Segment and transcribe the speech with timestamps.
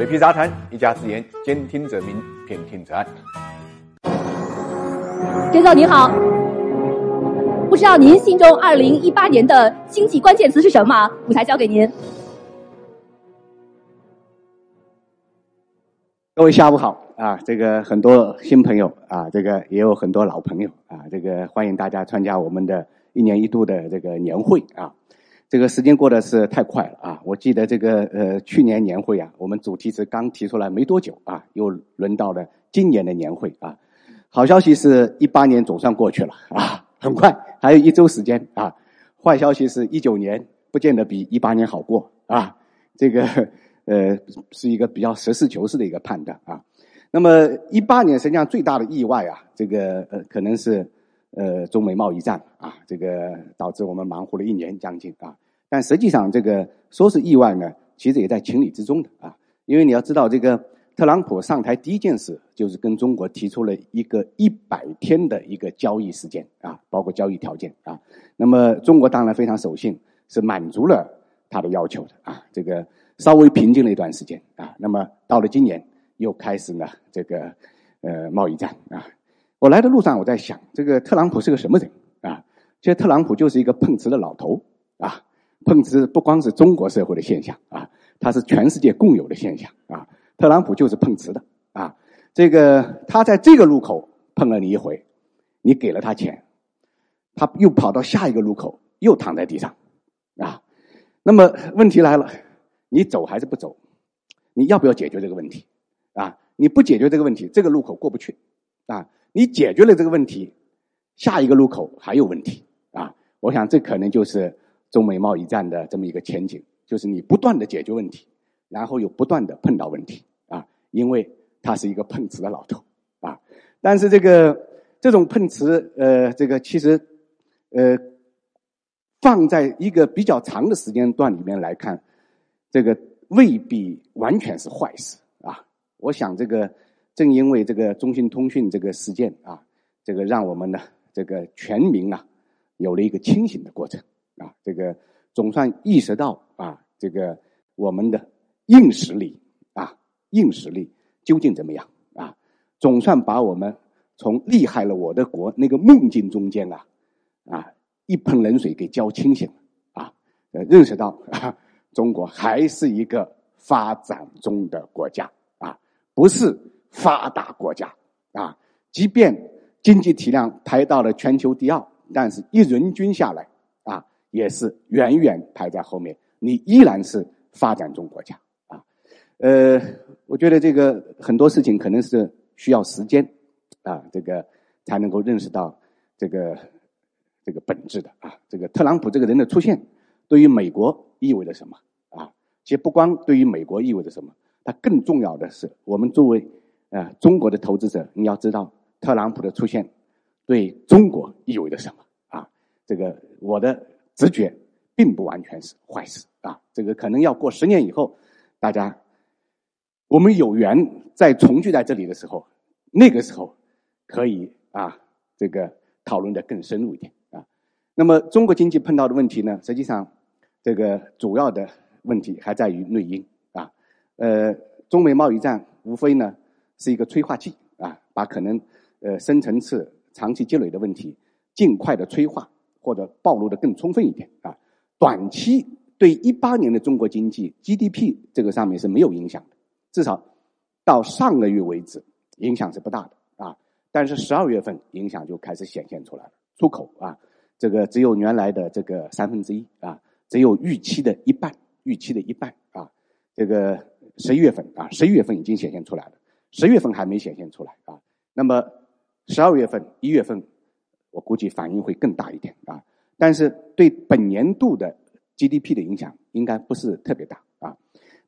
[0.00, 2.16] 水皮杂谈，一家之言，兼听则明，
[2.48, 3.06] 偏听则暗。
[5.52, 6.10] 甄总您好，
[7.68, 11.06] 不知道您心中二零一八年的经济关键词是什么？
[11.28, 11.86] 舞台交给您。
[16.34, 17.38] 各位下午好啊！
[17.44, 24.94] 这个很多新朋友啊，这个也有很多老朋友啊，这个欢迎大家参加我们的一年一度的这个年会啊。
[25.50, 27.20] 这个时间过得是太快了啊！
[27.24, 33.76] 我记得这个呃，去年年会啊，我们主题是刚提出来没多久啊，又轮到了今年的年会啊。
[34.28, 38.72] 好消息是一八年总算过去了啊，很快还有一周时间啊。
[39.20, 42.56] 坏消息是一九年不见得比一八年好过啊。
[42.96, 43.26] 这个
[43.86, 44.16] 呃
[44.52, 46.62] 是一个比较实事求是的一个判断啊。
[47.10, 50.88] 那么一八年实际上最大的意外啊，这个呃可能是。
[51.32, 55.36] 呃，中美贸易战啊，这个导致我们忙活了一年将近啊。
[55.68, 59.36] 但实际上，这个说是意外呢，其实也在情理之中的啊。
[59.64, 60.60] 因为你要知道，这个
[60.96, 67.96] 特朗普上台第一件事就是跟中国提出了一个一百天的一个交易时间啊，包括交易条件啊。
[68.36, 71.08] 那么中国当然非常守信，是满足了
[71.48, 72.42] 他的要求的啊。
[72.52, 72.84] 这个
[73.18, 74.74] 稍微平静了一段时间啊。
[74.78, 77.54] 那么到了今年，又开始呢这个
[78.00, 79.06] 呃贸易战啊。
[79.60, 81.90] 我来的路上，我在想，这个特朗普是个什么人
[82.22, 82.42] 啊？
[82.80, 84.64] 其实特朗普就是一个碰瓷的老头
[84.96, 85.22] 啊！
[85.66, 90.08] 碰瓷不光是中国社会的现象啊，它是全世界共有的现象啊。
[90.38, 91.94] 特朗普就是碰瓷的啊！
[92.32, 95.04] 这个他在这个路口碰了你一回，
[95.60, 96.42] 你给了他钱，
[97.34, 99.76] 他又跑到下一个路口又躺在地上
[100.38, 100.62] 啊。
[101.22, 102.30] 那么问题来了，
[102.88, 103.76] 你走还是不走？
[104.54, 105.66] 你要不要解决这个问题
[106.14, 106.38] 啊？
[106.56, 108.38] 你不解决这个问题，这个路口过不去
[108.86, 109.06] 啊！
[109.32, 110.52] 你解决了这个问题，
[111.16, 113.14] 下一个路口还有问题啊！
[113.38, 114.58] 我想这可能就是
[114.90, 118.26] 中美贸易战的这么一个前景，就是你不断的解决问题，
[118.68, 120.66] 然后又不断的碰到问题啊！
[120.90, 121.30] 因为
[121.62, 122.82] 他是一个碰瓷的老头
[123.20, 123.40] 啊！
[123.80, 124.68] 但是这个
[125.00, 127.00] 这种碰瓷，呃，这个其实
[127.70, 127.96] 呃，
[129.20, 132.02] 放在一个比较长的时间段里面来看，
[132.70, 135.64] 这个未必完全是坏事啊！
[135.98, 136.72] 我想这个。
[137.14, 139.62] 正因为这个中兴通讯这个事件啊，
[140.04, 140.78] 这个让我们呢
[141.12, 142.26] 这个全民啊
[142.78, 144.00] 有了一个清醒的过程
[144.38, 144.96] 啊，这个
[145.34, 147.38] 总算意识到啊，这个
[147.74, 148.28] 我们的
[148.66, 149.38] 硬实力
[149.74, 149.98] 啊，
[150.30, 150.90] 硬实力
[151.24, 152.34] 究竟怎么样啊？
[152.78, 153.76] 总算把我们
[154.16, 156.86] 从厉害了我的国那个梦境中间啊
[157.46, 157.72] 啊
[158.06, 159.54] 一盆冷水给浇清醒了
[159.92, 160.14] 啊，
[160.52, 161.58] 认识到啊，
[161.92, 165.78] 中国还是一个发展中的国家啊，
[166.14, 166.58] 不是。
[166.90, 167.92] 发达国家
[168.32, 168.56] 啊，
[168.90, 169.50] 即便
[169.82, 173.46] 经济体量排到了全球第二，但是一人均下来
[173.84, 176.16] 啊，也是远远排在后面。
[176.38, 178.82] 你依然是发展中国家啊。
[179.38, 179.80] 呃，
[180.26, 183.26] 我觉得这个很多事情可能是需要时间
[183.82, 184.44] 啊，这个
[184.84, 185.78] 才能够认识到
[186.18, 186.58] 这个
[187.44, 188.34] 这个本质的啊。
[188.48, 189.80] 这个特朗普这个人的出现，
[190.28, 191.76] 对于美国意味着什么
[192.10, 192.30] 啊？
[192.64, 194.32] 其实不光对于美国意味着什么，
[194.64, 196.46] 它更重要的是我们作为。
[196.90, 199.88] 啊，中国的投资者，你要知道，特朗普的出现
[200.44, 202.48] 对中国意味着什么啊？
[202.84, 203.86] 这个我的
[204.16, 204.52] 直觉
[204.96, 206.60] 并不完全是坏事啊。
[206.72, 208.18] 这个可能要过十年以后，
[208.58, 208.98] 大家
[210.08, 212.44] 我们有缘再重聚在这里的时候，
[212.90, 213.54] 那个时候
[214.08, 214.98] 可以啊，
[215.36, 215.72] 这个
[216.04, 217.46] 讨论的更深入一点啊。
[217.94, 220.10] 那么中国经济碰到的问题呢，实际上
[220.60, 221.68] 这个主要的
[222.02, 223.70] 问题还在于内因啊。
[224.16, 224.52] 呃，
[224.88, 226.34] 中美贸易战无非呢。
[226.80, 228.60] 是一个催化剂啊，把可能
[229.00, 231.16] 呃深层次、长期积累的问题
[231.54, 234.58] 尽快的催化或者暴露的更充分一点啊。
[234.98, 235.64] 短期
[235.96, 239.56] 对一八年的中国经济 GDP 这个上面是没有影响的，
[239.92, 240.24] 至少
[240.84, 242.02] 到上个月为止
[242.38, 243.56] 影响是不大的啊。
[243.92, 247.16] 但是十二月份影响就开始显现出来了，出口啊，
[247.58, 252.90] 这个只有原来的这个三分之一啊，只有预期的一半，预期的一半啊。
[253.34, 253.86] 这个
[254.18, 256.12] 十一月份啊，十一月份已经显现出来了。
[256.50, 258.00] 十月份还没显现出来啊，
[258.34, 258.64] 那么
[259.28, 260.42] 十二月份、一月份，
[261.10, 262.82] 我估计反应会更大一点啊。
[263.16, 264.96] 但是对本年度的
[265.36, 267.76] GDP 的影响应该不是特别大啊。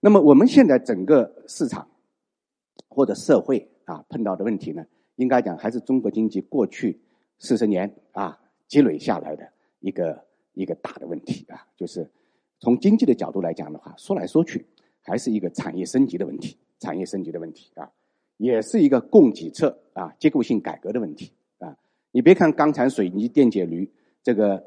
[0.00, 1.88] 那么我们现在整个市场
[2.88, 4.84] 或者社会啊碰到的问题呢，
[5.16, 7.00] 应该讲还是中国经济过去
[7.38, 8.38] 四十年啊
[8.68, 12.08] 积累下来的一个一个大的问题啊，就是
[12.60, 14.64] 从经济的角度来讲的话，说来说去
[15.00, 17.90] 还是一个产业升级的问题，产业升级的问题啊。
[18.36, 21.76] 也是一个供给侧啊结构性改革的问题啊！
[22.10, 23.90] 你别看钢材、水泥、电解铝
[24.22, 24.62] 这个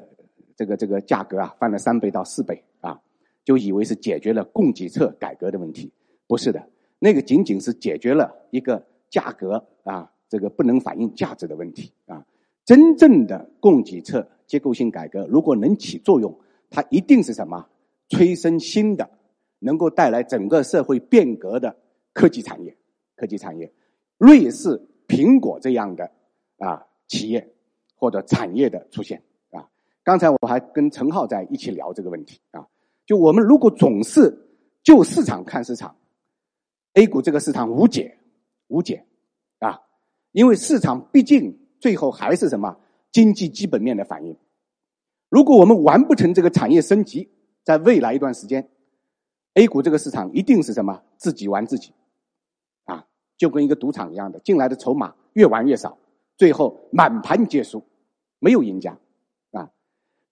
[0.56, 3.00] 这个这个价格啊翻了三倍到四倍啊，
[3.44, 5.92] 就以为是解决了供给侧改革的问题，
[6.26, 6.68] 不是的。
[6.98, 12.24] 那个仅仅是解决了一个价格啊，这个不能反映价值的问题啊。
[12.64, 16.36] 真正的供给侧结构性改革，如果能起作用，
[16.70, 17.68] 它一定是什么？
[18.08, 19.10] 催生新的，
[19.58, 21.76] 能够带来整个社会变革的
[22.12, 22.76] 科技产业。
[23.16, 23.72] 科技产业，
[24.18, 26.10] 瑞士苹果这样的
[26.58, 27.52] 啊企业
[27.96, 29.68] 或者产业的出现啊。
[30.04, 32.66] 刚才我还跟陈浩在一起聊这个问题啊。
[33.06, 34.46] 就我们如果总是
[34.82, 35.96] 就市场看市场
[36.94, 38.18] ，A 股这个市场无解，
[38.68, 39.04] 无解
[39.60, 39.80] 啊！
[40.32, 42.76] 因为市场毕竟最后还是什么
[43.12, 44.36] 经济基本面的反应。
[45.28, 47.28] 如果我们完不成这个产业升级，
[47.62, 48.68] 在未来一段时间
[49.54, 51.92] ，A 股这个市场一定是什么自己玩自己，
[53.36, 55.98] 就跟一个赌场一样的，进来的筹码越玩越少，
[56.36, 57.82] 最后满盘皆输，
[58.38, 58.98] 没有赢家
[59.52, 59.70] 啊！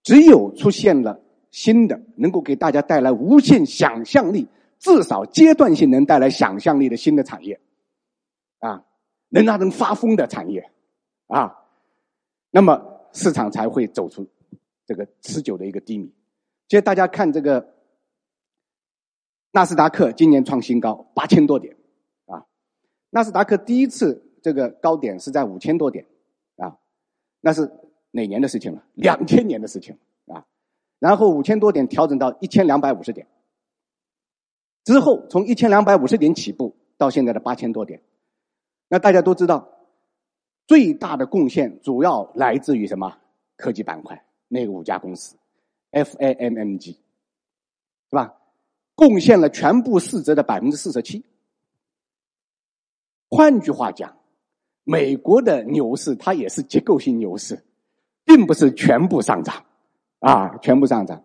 [0.03, 1.21] 只有出现了。
[1.51, 4.49] 新的能够给大家带来无限想象力，
[4.81, 7.61] 至少阶段性能带来想象力的新的产业，
[8.59, 8.85] 啊，
[9.29, 10.69] 能让人发疯的产业，
[11.29, 11.57] 啊，
[12.51, 14.27] 那么市场才会走出
[14.85, 16.13] 这个持久的一个低迷。
[16.67, 17.73] 其实大家看这个
[19.53, 21.77] 纳斯达克今年创新高八千多点，
[23.15, 26.05] 纳斯达克第一次这个高点是在五千多点，
[26.57, 26.77] 啊，
[27.41, 27.71] 那是
[28.11, 28.83] 哪年的事情了？
[28.95, 29.97] 两千年的事情
[30.27, 30.45] 啊。
[30.99, 33.25] 然后五千多点调整到一千两百五十点，
[34.83, 38.03] 之后从一千两百五十点起步到现在的八千多点，
[38.89, 39.69] 那大家都知道，
[40.67, 43.17] 最大的贡献主要来自于什么？
[43.57, 45.37] 科技板块那五家公司
[45.93, 46.97] ，FAMMG，是
[48.11, 48.35] 吧？
[48.97, 51.25] 贡献了全部市值的百分之四十七。
[53.31, 54.15] 换句话讲，
[54.85, 57.59] 美国的牛市它也是结构性牛市，
[58.25, 59.55] 并不是全部上涨。
[60.21, 61.23] 啊，全部上涨。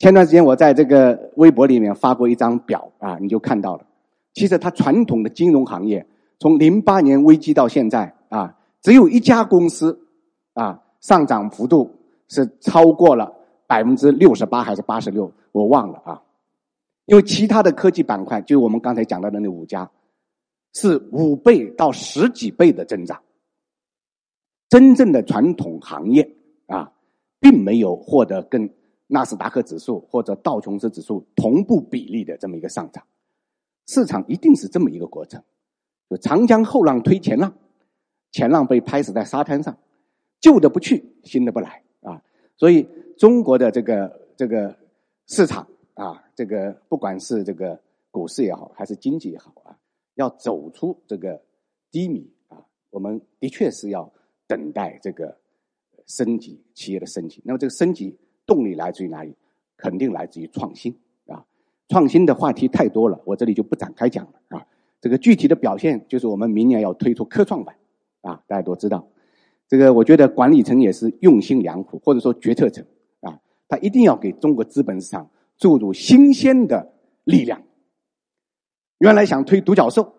[0.00, 3.86] 前段时间我在这个微博里面发过一张表啊，你就看到了。
[4.34, 6.04] 其实它传统的金融行业
[6.40, 10.00] 从零八年危机到现在啊，只有一家公司
[10.54, 11.94] 啊上涨幅度
[12.28, 13.32] 是超过了
[13.68, 16.22] 百分之六十八还是八十六，我忘了啊。
[17.04, 19.88] 因为其他的科技板块，就我们刚才讲到的那五家，
[20.76, 23.22] 是五倍到十几倍的增长。
[24.68, 26.36] 真正的传统行业
[26.66, 26.92] 啊。
[27.38, 28.68] 并没有获得跟
[29.06, 33.04] 纳斯达克指数或者道琼斯指数同步比例的这么一个上涨，
[33.86, 35.40] 市场一定是这么一个过程，
[36.08, 37.54] 就长江后浪推前浪，
[38.32, 39.78] 前浪被拍死在沙滩上，
[40.40, 42.20] 旧的不去，新的不来啊！
[42.56, 42.88] 所以
[43.18, 44.74] 中国的这个这个
[45.26, 47.78] 市场啊，这个不管是这个
[48.10, 49.76] 股市也好，还是经济也好啊，
[50.16, 51.40] 要走出这个
[51.90, 52.58] 低迷啊，
[52.90, 54.12] 我们的确是要
[54.46, 55.38] 等待这个。
[56.08, 58.16] 升级企业的升级，那么这个升级
[58.46, 59.34] 动力来自于哪里？
[59.76, 60.96] 肯定来自于创新
[61.26, 61.44] 啊！
[61.88, 64.64] 创新的话题太多了，我这里就不展开讲了啊。
[65.00, 67.74] 这个具体的表现就是我们明年要推出科创板
[68.20, 69.04] 啊，大家都知道。
[69.66, 72.86] 这个我觉得管理层也是用心良苦，或者说决策层
[73.18, 75.28] 啊，他一定要给中国资本市场
[75.58, 76.92] 注入新鲜的
[77.24, 77.60] 力量。
[78.98, 80.14] 原来想推独角兽，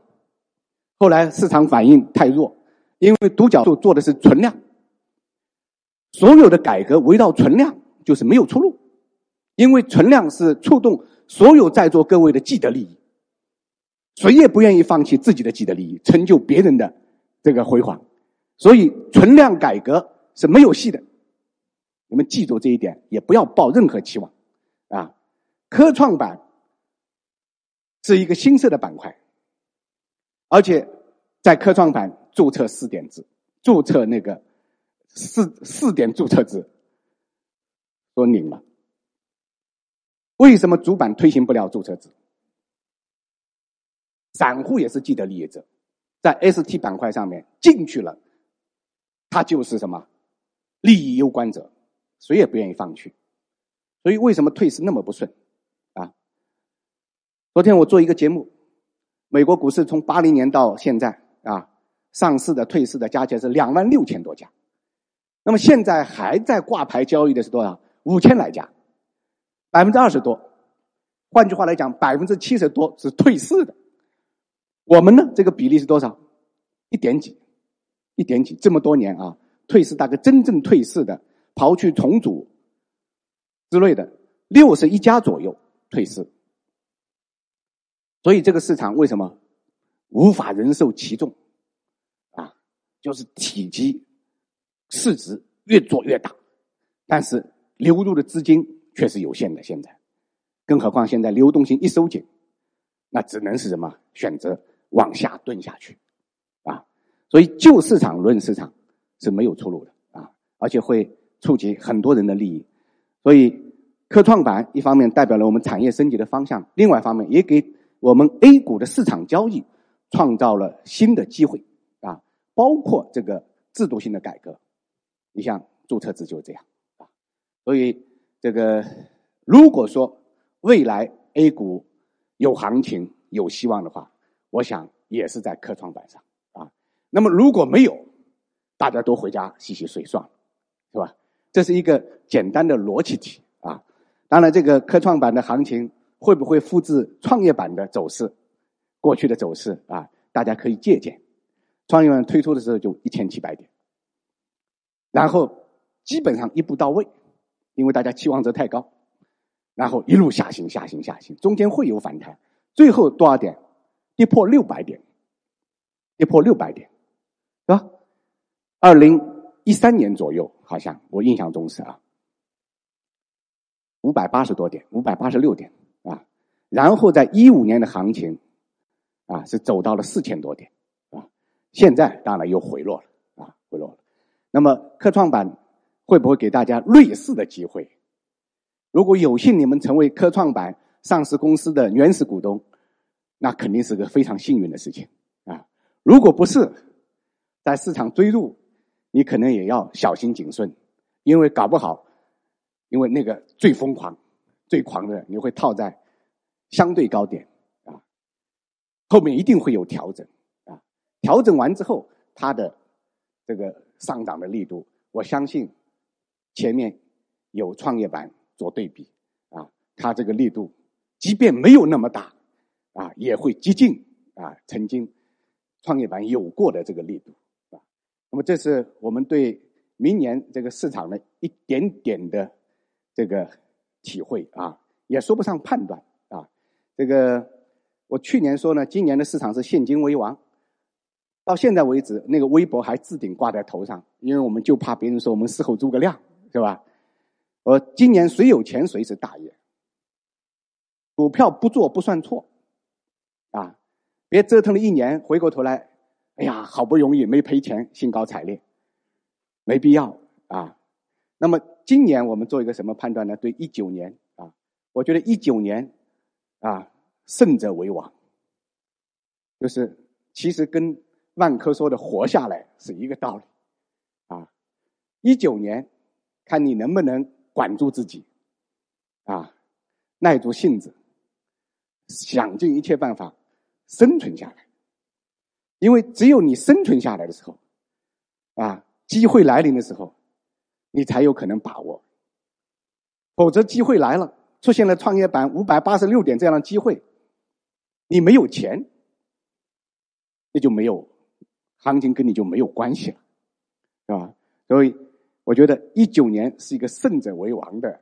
[1.00, 2.56] 后来市场反应太弱，
[3.00, 4.56] 因为独角兽做的是存量。
[6.13, 8.79] 所有的改革围绕存量就是没有出路，
[9.56, 12.97] 因为存量是触动所有在座各位的既得利益，
[14.15, 16.93] 谁也不愿意放弃自己的既得利益，成就别人的
[17.43, 18.01] 这个辉煌，
[18.57, 21.03] 所以存量改革是没有戏的。
[22.07, 24.31] 你们记住这一点，也不要抱任何期望
[24.88, 25.13] 啊！
[25.69, 26.39] 科创板
[28.07, 29.17] 是一个新设的板块，
[30.47, 30.87] 而且
[31.41, 33.25] 在科创板注册试点制，
[33.61, 34.41] 注册那个。
[35.09, 36.69] 四四点注册制
[38.13, 38.61] 都拧了，
[40.35, 42.09] 为什么主板推行不了注册制？
[44.33, 45.65] 散户也是既得利益者，
[46.21, 48.19] 在 ST 板块上面进去了，
[49.31, 50.07] 他就是什么
[50.81, 51.71] 利益攸关者，
[52.19, 53.13] 谁也不愿意放弃。
[54.03, 55.33] 所以为什么退市那么不顺？
[57.57, 58.51] 昨天我做一个节目，
[59.29, 61.67] 美国股市从八零年到现在啊，
[62.13, 64.51] 上市的、退市的加起来是两万六千多家。
[65.43, 67.81] 那么现在还在挂牌交易的是多少？
[68.03, 68.69] 五千来家，
[69.71, 70.39] 百分之二十多。
[71.31, 73.73] 换句话来讲，百分之七十多是退市的。
[74.83, 76.19] 我们呢，这个比例是多少？
[76.89, 77.39] 一点几，
[78.13, 78.53] 一点几。
[78.53, 79.35] 这么多年啊，
[79.67, 81.19] 退市大概真正退市的，
[81.55, 82.51] 刨去重组
[83.71, 84.13] 之类的，
[84.47, 85.57] 六十一家左右
[85.89, 86.29] 退市。
[88.27, 89.38] 所以这个市场为什么
[90.10, 91.34] 无法忍受其重？
[92.31, 92.53] 啊，
[93.00, 94.03] 就是体积。
[94.89, 96.36] 市值越做越大，
[97.05, 99.63] 但是流入的资金却是有限的。
[99.63, 99.98] 现在，
[100.65, 102.25] 更何况现在流动性一收紧，
[103.10, 103.98] 那只能是什么？
[104.13, 105.98] 选择往下蹲下去，
[106.63, 106.84] 啊，
[107.29, 108.74] 所以就市场论市场
[109.22, 112.65] 是没有出路的啊，而且会触及很多人的利益。
[113.24, 113.57] 所以
[114.10, 117.65] 科创板一方面代表了我们产业升级的方向，另外一方面也给
[118.00, 119.63] 我们 A 股的市场交易
[120.12, 121.63] 创造了新的机会
[122.01, 122.22] 啊，
[122.54, 124.60] 包括这个制度性的改革。
[125.32, 126.63] 你像注册制就是这样
[126.98, 127.08] 啊，
[127.63, 128.06] 所以
[128.42, 128.84] 这个
[129.46, 130.20] 如果说
[130.62, 131.86] 未来 A 股
[132.38, 134.12] 有行情、有希望的话，
[134.50, 136.22] 我想也是在科创板上
[136.54, 136.72] 啊。
[137.10, 138.06] 那么如果没有，
[138.77, 140.30] 大家都回家洗洗睡算了，
[140.94, 141.16] 是吧？
[141.51, 143.84] 这是一个简单的逻辑题啊。
[144.27, 148.33] 当然，这个科创板的行情会不会复制创业板的走势？
[149.00, 151.21] 过去的走势啊，大家可以借鉴。
[151.88, 153.69] 创业板推出的时候就一千七百点，
[155.12, 155.65] 然后
[156.03, 157.07] 基本上一步到位，
[157.75, 158.91] 因为大家期望值太高。
[159.75, 162.38] 然后一路下行，下行，下行，中间会有反弹，
[162.74, 163.57] 最后多少点？
[164.15, 165.00] 跌破六百点，
[166.17, 167.88] 跌破六百点，是吧？
[168.79, 169.21] 二零
[169.63, 172.00] 一三年左右，好像我印象中是啊，
[174.01, 175.71] 五百八十多点，五百八十六点。
[176.69, 178.39] 然后在一五年的行情
[179.25, 180.71] 啊，是走到了四千多点
[181.12, 181.27] 啊。
[181.71, 183.97] 现在当然又回落了啊，回落了。
[184.51, 185.57] 那么科创板
[186.05, 187.89] 会不会给大家类似的机会？
[188.91, 192.63] 如果有幸你们成为科创板上市公司的原始股东，
[193.38, 195.07] 那肯定是个非常幸运的事情
[195.45, 195.67] 啊！
[196.01, 196.71] 如果不是，
[197.63, 198.57] 在市场追入，
[199.12, 200.75] 你可能也要小心谨慎，
[201.24, 202.05] 因为搞不好，
[202.89, 204.17] 因为那个最疯狂、
[204.67, 206.00] 最狂的，你会套在
[206.69, 207.47] 相对高点
[207.83, 208.01] 啊，
[209.09, 210.27] 后面一定会有调整
[210.65, 210.81] 啊，
[211.21, 212.75] 调整完之后，它的
[213.45, 215.69] 这个上涨的力度，我相信
[216.53, 217.00] 前面
[217.51, 218.31] 有创业板。
[218.57, 219.07] 做对比
[219.50, 220.74] 啊，它这个力度，
[221.19, 222.33] 即便没有那么大，
[222.93, 225.13] 啊，也会接近啊曾经
[225.83, 227.36] 创业板有过的这个力度
[227.69, 227.77] 啊。
[228.31, 229.62] 那么这是我们对
[229.95, 232.51] 明年这个市场的一点点的
[233.13, 233.47] 这个
[234.01, 236.03] 体会啊，也说不上判断。
[236.98, 237.48] 这个
[238.08, 240.38] 我去年说呢，今年的市场是现金为王，
[241.46, 246.20] 到现在为止，那个微博还置顶挂在头上，因为我们就怕别人说我们事后诸葛亮，
[246.51, 246.84] 是吧？
[247.62, 249.54] 我今年谁有钱谁是大爷，
[251.16, 252.46] 股票不做不算错，
[253.51, 253.77] 啊，
[254.27, 255.89] 别折腾了一年，回过头来，
[256.38, 258.60] 哎呀，好不容易没赔钱，兴高采烈，
[259.66, 260.77] 没必要啊。
[261.38, 263.36] 那么今年我们做一个什么判断呢？
[263.38, 264.51] 对一九年啊，
[264.94, 265.92] 我觉得一九年
[266.67, 266.91] 啊，
[267.25, 268.12] 胜者为王，
[269.59, 269.97] 就是
[270.33, 271.01] 其实跟
[271.36, 273.43] 万科说的活下来是一个道理，
[274.27, 274.51] 啊，
[275.21, 275.88] 一九年
[276.45, 277.31] 看你能不能。
[277.57, 278.24] 管住自己，
[279.24, 279.51] 啊，
[280.19, 280.93] 耐住性子，
[282.07, 283.33] 想尽一切办法
[283.88, 284.67] 生存下来。
[285.79, 287.57] 因为只有你生存下来的时候，
[288.53, 290.13] 啊，机会来临的时候，
[290.91, 292.00] 你才有可能把握。
[293.36, 294.31] 否则，机会来了，
[294.67, 297.01] 出现了创业板五百八十六点这样的机会，
[298.09, 298.86] 你没有钱，
[300.51, 301.07] 那就没有
[301.77, 303.17] 行情，跟你就没有关系了，
[304.07, 304.33] 是吧？
[304.67, 304.93] 所以。
[305.45, 308.01] 我觉得一九年是一个胜者为王的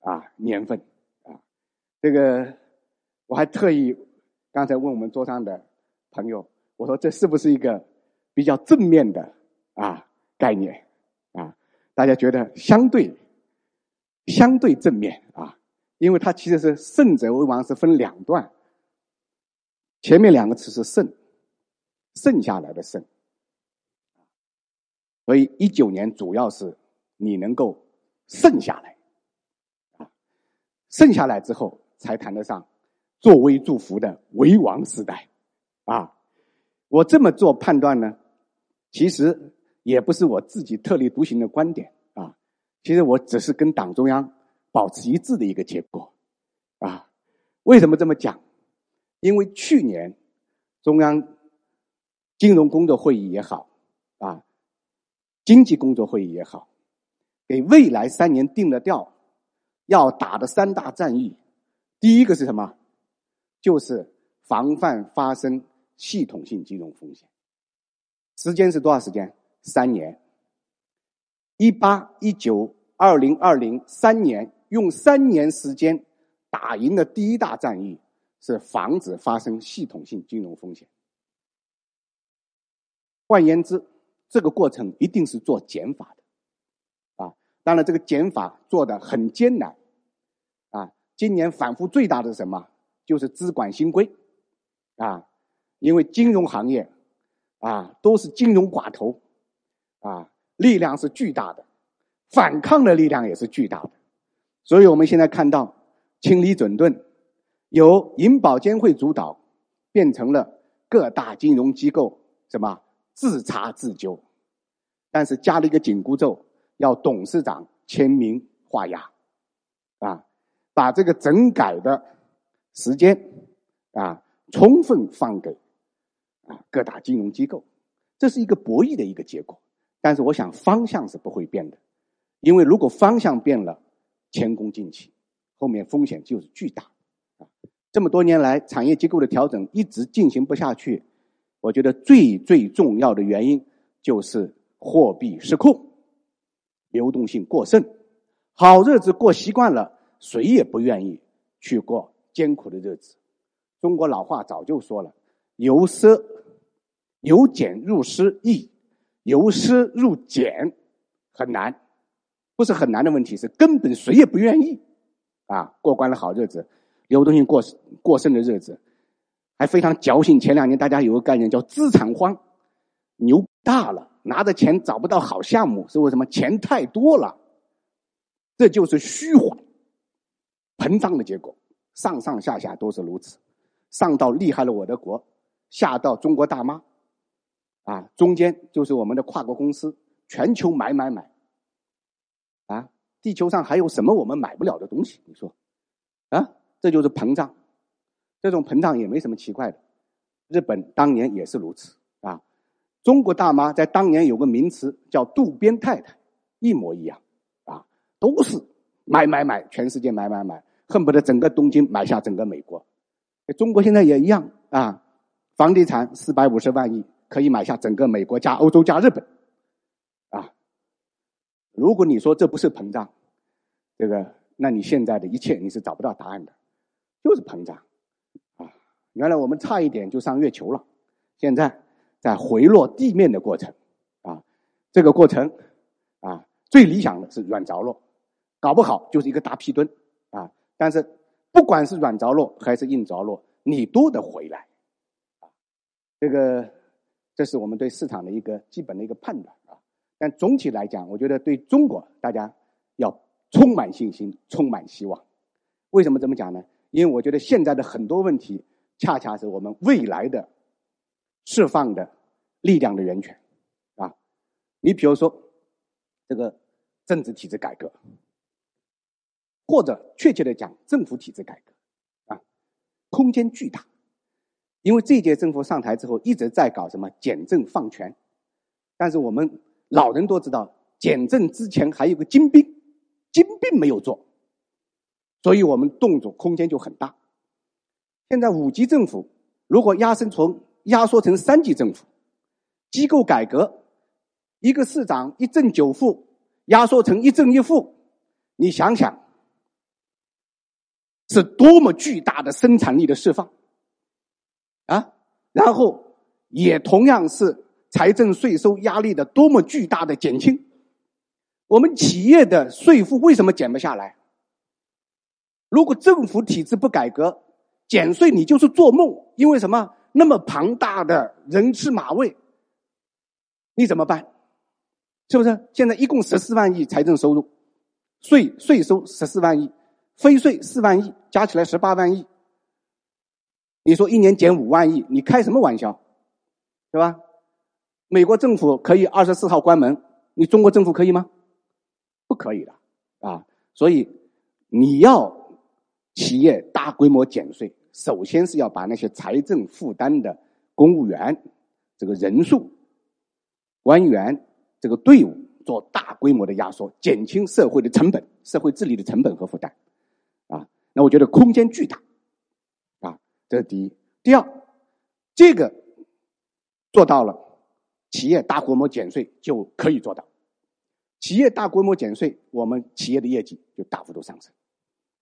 [0.00, 0.80] 啊年份
[1.22, 1.38] 啊，
[2.00, 2.56] 这个
[3.28, 3.96] 我还特意
[4.50, 5.64] 刚才问我们桌上的
[6.10, 6.44] 朋友，
[6.76, 7.84] 我说这是不是一个
[8.34, 9.32] 比较正面的
[9.74, 10.84] 啊概念
[11.34, 11.56] 啊？
[11.94, 13.16] 大家觉得相对
[14.26, 15.56] 相对正面啊，
[16.02, 18.50] 因为它其实是胜者为王是分两段，
[20.00, 21.14] 前面两个词是胜，
[22.16, 23.04] 剩下来的胜。
[25.24, 26.76] 所以一九年主要是
[27.18, 27.86] 你能够
[28.26, 28.96] 剩下来，
[29.98, 30.10] 啊，
[30.88, 32.66] 剩下来之后才谈得上
[33.20, 35.28] 作威祝福的为王时代，
[35.84, 36.12] 啊，
[36.88, 38.18] 我这么做判断呢，
[38.90, 39.54] 其实
[39.84, 41.92] 也不是我自己特立独行的观点。
[42.14, 42.36] 啊，
[42.82, 44.34] 其实我只是跟党中央
[44.72, 46.12] 保持一致的一个结果，
[46.80, 47.08] 啊，
[47.62, 48.40] 为什么这么讲？
[49.20, 50.16] 因为去年
[50.82, 51.36] 中央
[52.38, 53.68] 金融工作会议也好，
[54.18, 54.42] 啊。
[55.44, 56.68] 经济工作会议也好，
[57.48, 59.12] 给未来三年定了调，
[59.86, 61.36] 要打的三大战役，
[61.98, 62.76] 第一个是什么？
[63.60, 64.08] 就是
[64.44, 65.64] 防范发生
[65.96, 67.28] 系统性金融风险。
[68.36, 69.34] 时间是多少时间？
[69.62, 70.20] 三年。
[71.56, 76.04] 一八一九二零二零三年，用三年时间
[76.50, 77.98] 打赢的第一大战役
[78.40, 80.88] 是防止发生系统性金融风险。
[83.26, 83.84] 换言之。
[84.28, 89.76] 这个过程一定是做减法的，啊，当然这个减法做的很艰难，
[90.70, 92.66] 啊，今年反复最大的是什么？
[93.04, 94.10] 就是资管新规，
[94.96, 95.28] 啊，
[95.80, 96.90] 因为金融行业
[97.58, 99.20] 啊都是金融寡头
[99.98, 101.66] 啊，力量是巨大的，
[102.30, 103.90] 反抗的力量也是巨大的，
[104.64, 105.74] 所以我们现在看到
[106.20, 107.04] 清理整顿
[107.70, 109.40] 由银保监会主导，
[109.90, 112.80] 变成了各大金融机构什么
[113.12, 114.18] 自查自纠，
[115.10, 116.44] 但是加了一个紧箍咒，
[116.76, 119.10] 要董事长签名画押，
[119.98, 120.24] 啊，
[120.72, 122.04] 把这个整改的
[122.74, 123.30] 时间
[123.92, 125.50] 啊充分放给
[126.46, 127.64] 啊各大金融机构，
[128.18, 129.58] 这是一个博弈的一个结果。
[130.00, 131.78] 但是我想方向是不会变的，
[132.40, 133.78] 因为如果方向变了，
[134.32, 135.12] 前功尽弃，
[135.58, 136.82] 后面风险就是巨大。
[137.38, 137.46] 啊
[137.92, 141.02] 这么多年来，产业结构的调整一直进行不下去。
[141.60, 143.66] 我觉得最最重要的原因
[144.00, 145.92] 就是货币失控，
[146.88, 147.84] 流动性过剩，
[148.54, 151.20] 好日子过习惯了，谁也不愿意
[151.60, 153.16] 去过艰苦的日子。
[153.82, 155.14] 中国老话早就说了
[155.56, 156.24] ：“由奢
[157.20, 158.70] 由俭入奢易，
[159.24, 160.74] 由奢入俭
[161.32, 161.78] 很难。”
[162.62, 164.80] 不是很难的问题，是根本谁也不愿意
[165.46, 166.68] 啊过惯了好日子。
[167.08, 167.60] 流动性过
[168.02, 168.80] 过剩的日子，
[169.58, 170.38] 还非常矫情。
[170.38, 172.38] 前两年大家有个概念叫资产荒，
[173.16, 176.24] 牛大了，拿着钱找不到好项目，是为什么？
[176.26, 177.36] 钱太多了，
[178.56, 179.58] 这就是虚幻
[180.76, 181.56] 膨胀的结果。
[181.94, 183.38] 上上下下都是如此，
[183.90, 185.26] 上到厉害了我的国，
[185.68, 186.80] 下到中国大妈，
[187.82, 191.31] 啊，中间就是我们的跨国公司，全球买买买，
[193.22, 195.20] 地球上还有什么我们买不了的东西？
[195.24, 195.54] 你说，
[196.28, 196.50] 啊？
[196.80, 197.54] 这就是膨胀，
[198.42, 199.78] 这种膨胀也没什么奇怪的。
[200.48, 202.42] 日本当年也是如此啊。
[203.04, 206.16] 中国大妈在当年有个名词叫“渡边太太”，
[206.58, 207.20] 一模一样
[207.64, 207.86] 啊，
[208.18, 208.60] 都是
[209.04, 212.84] 买买买，全世界买买买，恨不得整个东京买下整个美国。
[213.56, 215.02] 中国现在也一样啊，
[215.56, 219.24] 房地产四百五十万亿可以买下整个美国加欧洲加日本
[220.30, 220.52] 啊。
[221.72, 223.08] 如果你说这不是膨胀，
[224.02, 226.52] 这个，那你现在的一切你是找不到答案的。
[227.22, 227.76] 就是膨胀，
[228.56, 228.66] 啊，
[229.12, 230.84] 原来我们差一点就上月球了，
[231.38, 231.80] 现在
[232.18, 233.72] 在回落地面的过程，
[234.22, 234.42] 啊，
[234.90, 235.48] 这个过程，
[236.18, 237.96] 啊，最理想的是软着陆，
[238.58, 239.88] 搞不好就是一个大屁墩，
[240.30, 241.08] 啊，但是
[241.52, 244.66] 不管是软着陆还是硬着陆，你都得回来，
[245.38, 245.46] 啊，
[246.18, 246.68] 这个
[247.36, 249.78] 这是我们对市场的一个基本的一个判断啊，
[250.18, 252.52] 但总体来讲，我觉得对中国大家
[253.52, 255.24] 充满信心，充满希望，
[255.90, 256.64] 为什么这么讲呢？
[256.90, 258.64] 因为我觉得现在的很多问题，
[258.98, 260.48] 恰恰是我们未来的
[261.44, 262.10] 释放的
[262.60, 263.38] 力量的源泉
[263.96, 264.14] 啊！
[264.80, 265.50] 你比如说
[266.28, 266.58] 这个
[267.06, 267.92] 政治体制改革，
[269.66, 272.40] 或者确切的讲，政府体制改革啊，
[273.10, 273.86] 空间巨大。
[274.82, 278.14] 因为这届政府上台之后一直在搞什么简政放权，
[278.96, 282.81] 但是我们老人都知道，简政之前还有个精兵，
[283.32, 284.26] 金并没有做。
[285.42, 287.16] 所以我们动作空间就很大。
[288.30, 289.28] 现在五级政府
[289.66, 292.04] 如果压缩成压缩成三级政府，
[292.90, 293.82] 机构改革，
[294.60, 296.26] 一个市长一正九负，
[296.66, 297.94] 压缩成一正一负，
[298.56, 299.26] 你想想，
[301.28, 303.50] 是多么巨大的生产力的释放
[304.86, 305.12] 啊！
[305.52, 306.04] 然后
[306.48, 310.64] 也同样是财政税收压力的多么巨大的减轻。
[311.68, 314.16] 我们企业的税负为什么减不下来？
[315.68, 317.42] 如果政府体制不改革，
[317.88, 319.16] 减税你就是做梦。
[319.36, 319.94] 因为什么？
[320.12, 322.36] 那么庞大的人吃马喂，
[323.74, 324.26] 你怎么办？
[325.30, 325.68] 是不是？
[325.72, 327.48] 现在一共十四万亿财政收入，
[328.20, 329.72] 税税收十四万亿，
[330.18, 332.26] 非税四万亿，加起来十八万亿。
[333.84, 335.98] 你说一年减五万亿，你开什么玩笑？
[336.92, 337.18] 是吧？
[338.08, 341.30] 美国政府可以二十四号关门，你中国政府可以吗？
[342.32, 342.72] 不可以的
[343.20, 343.44] 啊！
[343.74, 344.08] 所以
[344.68, 345.40] 你要。
[346.14, 350.38] 企业大规模减税，首先是要把那些财政负担的
[350.74, 351.42] 公务员
[351.96, 352.70] 这个人数、
[353.82, 354.46] 官员
[354.78, 359.74] 这个队伍做大规模的压缩，减轻社会的成本、社会治理的成本和负担。
[360.48, 361.98] 啊，那我觉得空间巨大。
[363.00, 363.18] 啊，
[363.48, 363.90] 这是第一。
[364.22, 364.46] 第二，
[365.34, 365.72] 这个
[366.92, 367.34] 做到了，
[368.10, 370.22] 企业大规模减税就可以做到。
[371.22, 374.52] 企业大规模减税，我们企业的业绩就大幅度上升。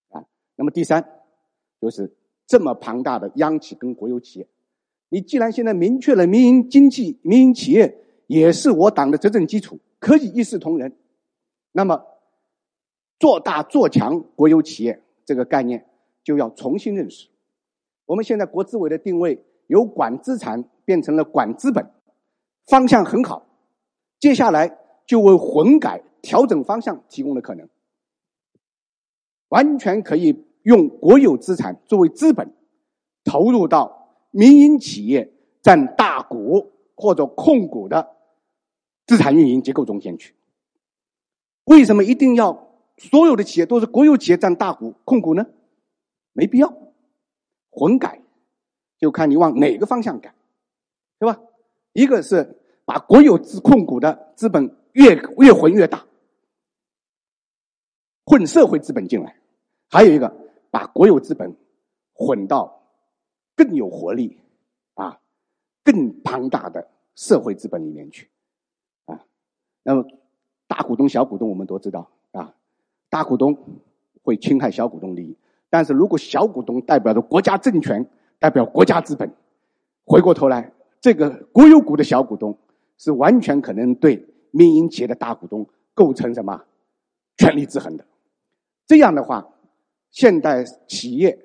[0.08, 0.24] 啊
[0.56, 1.06] 那么第三，
[1.78, 2.10] 就是
[2.46, 4.48] 这么庞大的央企跟国有企业，
[5.10, 10.90] 你既然现在明确了民营经济、民营企业也是我党的执政基础，可以一视同仁，
[11.72, 12.02] 那么
[13.18, 15.86] 做大做强国有企业这个概念
[16.24, 17.28] 就要重新认识。
[18.06, 21.86] 我们现在国资委的定位由管资产变成了管资本，
[22.66, 23.46] 方向很好。
[24.18, 24.78] 接下来
[25.10, 27.68] 就为混改调整方向提供了可能，
[29.48, 32.54] 完全可以用国有资产作为资本，
[33.24, 38.14] 投入到民营企业占大股或者控股的
[39.04, 40.32] 资产运营结构中间去。
[41.64, 45.44] 为什么一定要所有的企业都是国有企业占大股控股呢？
[46.32, 46.72] 没必要，
[47.68, 48.22] 混改
[48.96, 50.32] 就看你往哪个方向改，
[51.18, 51.40] 对吧？
[51.94, 56.04] 一个是把国有资控股的资本越越混越大，
[58.24, 59.34] 混社会资本进来；
[59.88, 60.34] 还有一个
[60.70, 61.56] 把国有资本
[62.12, 62.82] 混到
[63.56, 64.40] 更有活力
[64.94, 65.20] 啊、
[65.84, 68.28] 更庞大的社会资本里面去
[69.06, 69.24] 啊。
[69.82, 70.04] 那么
[70.66, 72.54] 大股东、小股东我们都知道啊，
[73.08, 73.56] 大股东
[74.22, 75.36] 会侵害小股东利益。
[75.68, 79.32] 但是如果小股东代表着国家政权，代表国家资本，
[80.04, 82.58] 回过头来，这个国有股的小股东
[82.98, 86.64] 是完全可能对民营企业的大股东构成什么
[87.36, 88.04] 权力制衡的。
[88.86, 89.48] 这样的话，
[90.10, 91.38] 现代企业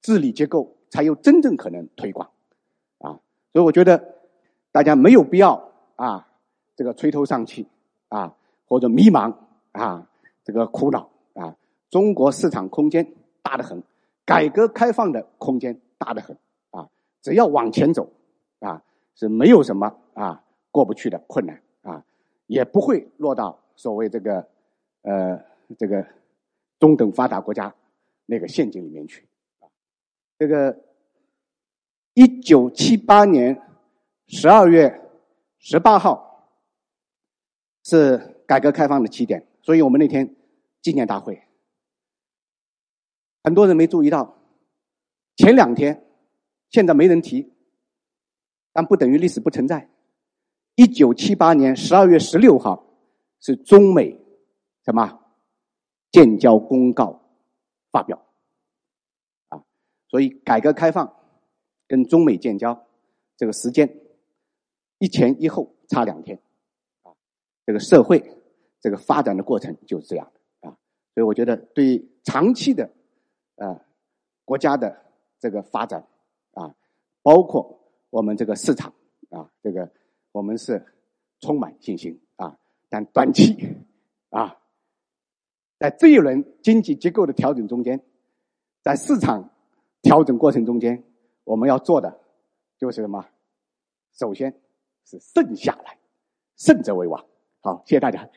[0.00, 2.30] 治理结构才有真正可能推广
[2.98, 3.20] 啊。
[3.52, 4.16] 所以我觉得
[4.72, 6.28] 大家没有必要啊，
[6.76, 7.66] 这个垂头丧气
[8.08, 8.34] 啊，
[8.66, 9.34] 或者迷茫
[9.72, 10.08] 啊，
[10.44, 11.56] 这个苦恼啊。
[11.90, 13.14] 中国市场空间。
[13.40, 13.82] 大的很，
[14.26, 16.36] 改革开放的空间大的很
[16.70, 16.86] 啊！
[17.22, 18.12] 只要往前走
[18.58, 18.82] 啊，
[19.14, 21.58] 是没有什么啊过不去的困难，
[22.48, 24.48] 也不会落到所谓这个
[25.02, 25.40] 呃
[25.78, 26.04] 这个
[26.80, 27.72] 中等发达国家
[28.26, 29.24] 那个陷阱里面去。
[30.38, 30.76] 这个
[32.14, 33.60] 一九七八年
[34.26, 35.00] 十二月
[35.58, 36.50] 十八号
[37.84, 40.34] 是改革开放的起点，所以我们那天
[40.80, 41.42] 纪念大会。
[43.44, 44.36] 很多人没注意到，
[45.36, 46.04] 前两天，
[46.70, 47.52] 现在没人提，
[48.72, 49.88] 但不等于历史不存在。
[50.78, 52.86] 一九七八年十二月十六号
[53.40, 54.16] 是中美
[54.84, 55.18] 什么
[56.12, 57.20] 建交公告
[57.90, 58.24] 发表
[59.48, 59.64] 啊，
[60.06, 61.16] 所以改革开放
[61.88, 62.86] 跟中美建交
[63.36, 63.92] 这个时间
[65.00, 66.40] 一前一后差两天
[67.02, 67.10] 啊，
[67.66, 68.38] 这个社会
[68.80, 70.78] 这个发展的过程就是这样的啊，
[71.12, 72.88] 所以我觉得对长期的。
[73.56, 73.84] 啊，
[74.44, 74.96] 国家的
[75.40, 76.06] 这个发展
[76.52, 76.72] 啊，
[77.24, 78.94] 包括我们这个市场
[79.30, 79.90] 啊，这个
[80.32, 80.84] 我们是
[81.40, 82.58] 充满信心啊。
[82.88, 83.56] 但短期
[84.30, 84.58] 啊，
[85.78, 88.02] 在这一轮经济结构的调整中间，
[88.82, 89.50] 在市场
[90.02, 91.04] 调整过程中间，
[91.44, 92.20] 我们要做的
[92.78, 93.26] 就是什么？
[94.12, 94.60] 首先
[95.04, 95.98] 是胜下来，
[96.56, 97.24] 胜者为王。
[97.60, 98.28] 好，谢谢大家。